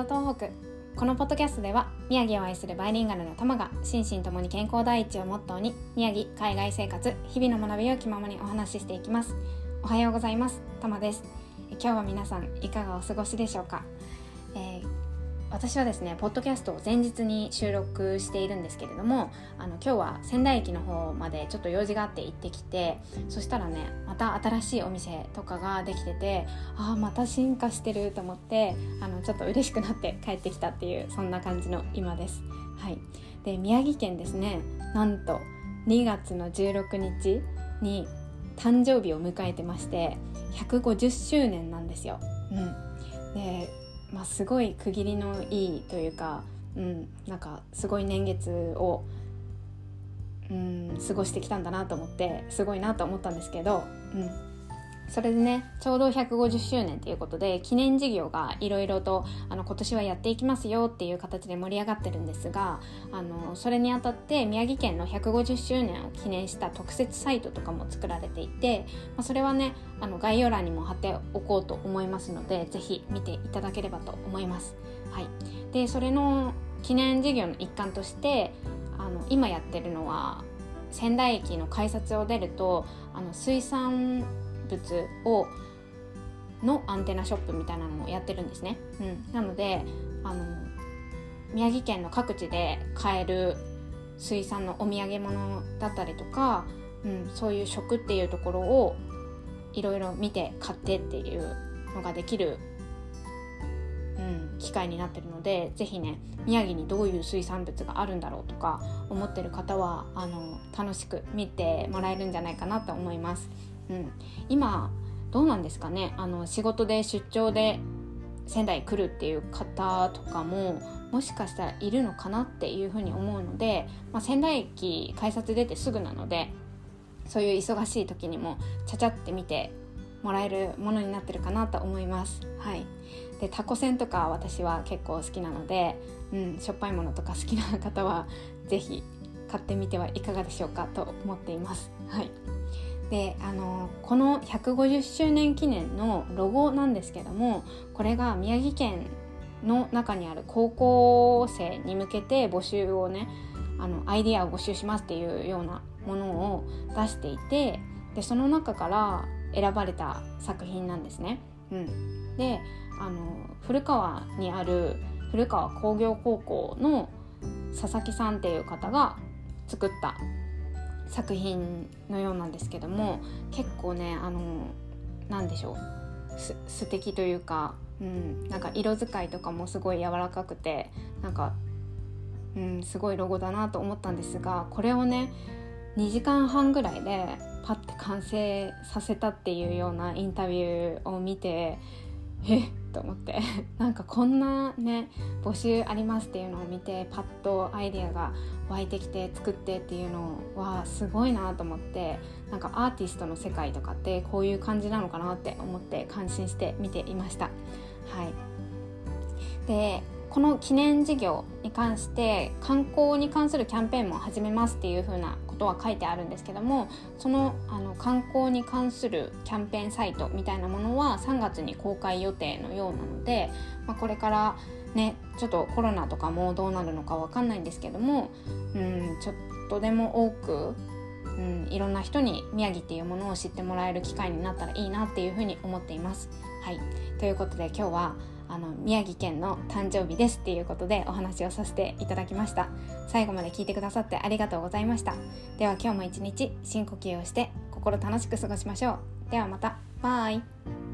[0.00, 0.48] ろ東北
[0.96, 9.34] このポッドキャストでは宮城を愛するバイリンガルの玉が心身ともに健康第一をモットーに宮城海外生活日々の学びを気ままにお話ししていきます。
[9.82, 10.60] おはようございます。
[10.80, 11.22] 玉です。
[11.70, 13.82] 今日は皆さんいかがお過ごしでしょうか、
[14.54, 15.09] えー
[15.50, 26.46] 私はですねポッドキャストを前日に収録しているんですけれどもあの今日は仙台駅の方までちょっと用事があって行ってきてそしたらねまた新しいお店とかができてて
[26.76, 32.42] ああまた進化してると思ってあのちょっと嬉しくなって帰ってきたっていうそんな感じの今です。
[32.78, 32.98] はい、
[33.44, 34.60] で宮城県ですね
[34.94, 35.40] なんと
[35.86, 37.40] 2月の16日
[37.82, 38.06] に
[38.56, 40.16] 誕生日を迎えてまして
[40.54, 42.20] 150周年なんですよ。
[42.52, 43.68] うん、で
[44.12, 46.42] まあ、すごい区切りのいいというか、
[46.76, 49.04] うん、なんかすごい年月を、
[50.50, 54.49] うん、過ごしてきたんだなと思ってすごいなと思ったんですけど、うん、
[55.10, 62.80] それでねちょうど150周年ということで記念事業がいろいろとあの今年はやっていきますよっていう形で盛り上がってるんですが
[63.10, 68.86] あのそれにあたって宮城県の150周年を記念した特設サイトとかも作られていて、
[69.16, 74.76] まあ、それはねあの概要欄にも貼っておこうと思いますので是非見ていただければと思います。
[75.10, 75.26] はい、
[75.72, 78.52] でそれの記念事業の一環として
[78.96, 80.44] あの今やってるのは
[80.92, 84.24] 仙台駅の改札を出るとあの水産
[84.76, 85.46] 物を
[86.62, 88.78] のアンテナショップみたいなのもやってるんですね。
[89.00, 89.82] うん、なので
[90.24, 90.44] あの
[91.54, 93.56] 宮城県の各地で買える
[94.18, 96.66] 水産のお土産物だったりとか、
[97.04, 98.96] うん、そういう食っていうところを
[99.72, 101.56] いろいろ見て買ってっていう
[101.94, 102.58] のができる、
[104.18, 113.48] うん、機会になってるので是非ね宮城にどういう水産物があるんだろうとか思ってる方はあの楽しく見てもらえるんじゃないかなと思います。
[113.90, 114.12] うん、
[114.48, 114.90] 今
[115.30, 116.14] どうなんですかね？
[116.16, 117.78] あの仕事で出張で
[118.46, 120.80] 仙台来るっていう方とかも
[121.12, 126.52] もしかしたらいるのかなっていうふうに思うので、まあ、仙台駅改札出てすぐなので
[127.26, 129.72] そういう忙しい時にもちゃちゃって見て
[130.22, 132.40] もらえるものになってるかなと思います。
[132.58, 132.84] はい、
[133.40, 135.96] でタコせんとか私は結構好きなので、
[136.32, 138.26] うん、しょっぱいものとか好きな方は
[138.68, 139.02] 是非
[139.48, 141.90] 買ってみてはいかがでしょうかと思っています。
[142.08, 142.30] はい
[143.10, 149.06] であのこの150周年記念のロゴなんですけどもこれが宮城県
[149.64, 153.28] の中にある高校生に向けて募集をね
[153.78, 156.64] あのアイディアを募集しますっていうようなものを
[156.96, 157.80] 出していて
[158.14, 161.40] でその中から選ばれた作品なんですね。
[161.72, 162.60] うん、で
[163.00, 164.96] あの古川にある
[165.30, 167.08] 古川工業高校の
[167.80, 169.16] 佐々木さんっていう方が
[169.68, 170.16] 作った
[171.10, 173.20] 作品のようなんですけども
[173.50, 174.68] 結構ねあの
[175.28, 176.38] 何でしょう。
[176.38, 180.90] す素敵というか、うん、なんか色使いとかもすごい柔らかくて
[181.22, 181.52] なんか、
[182.56, 185.32] うん、すごいロゴだなと思ったんですがこれをね
[185.96, 187.26] 2時間半ぐらいで
[187.64, 191.78] パッて完成させたっていうようなインタビューを見て
[192.48, 192.62] え
[192.92, 193.38] と思って
[193.78, 195.08] なんかこんなね
[195.42, 198.32] 募集ありますっていうのを見てパッとアイデアが
[198.68, 202.18] 湧いてきて作ってっていうのはすごいなと思って
[202.50, 207.46] なんかアーティストの世界とかってこういう感じなのかなって思って感心して見ていました。
[207.46, 207.50] は
[208.24, 208.32] い、
[209.66, 216.88] でこの記念事業に関して観光に関するキャンペーンも始めますっていう風なことは書いてあるんですけども
[217.18, 223.50] そのあの観光に関するキャンペーンサイトみたいなものは3月に公開予定のようなので、
[223.88, 224.56] まあ、これから
[224.94, 228.30] ねちょっとコロナとかもどうなるのか分かんないんですけども
[228.74, 229.34] うんちょっ
[229.68, 230.74] とでも多く
[231.38, 236.28] うん、いろんな人に宮城っていうものを知ってもらえる機会になったらいいなっていうふうに思っています。
[236.62, 236.80] はい、
[237.18, 238.14] ということで今日は
[238.50, 242.68] あの宮城県の誕生日ですっていうことでお話をさせていただきました。
[243.06, 245.14] 最後まで聞いてくださってありがとうございました。
[245.58, 249.30] では今日も一日深呼吸をして心楽しく過ごしましょう。
[249.30, 249.78] ではまた。
[250.02, 250.89] バイ。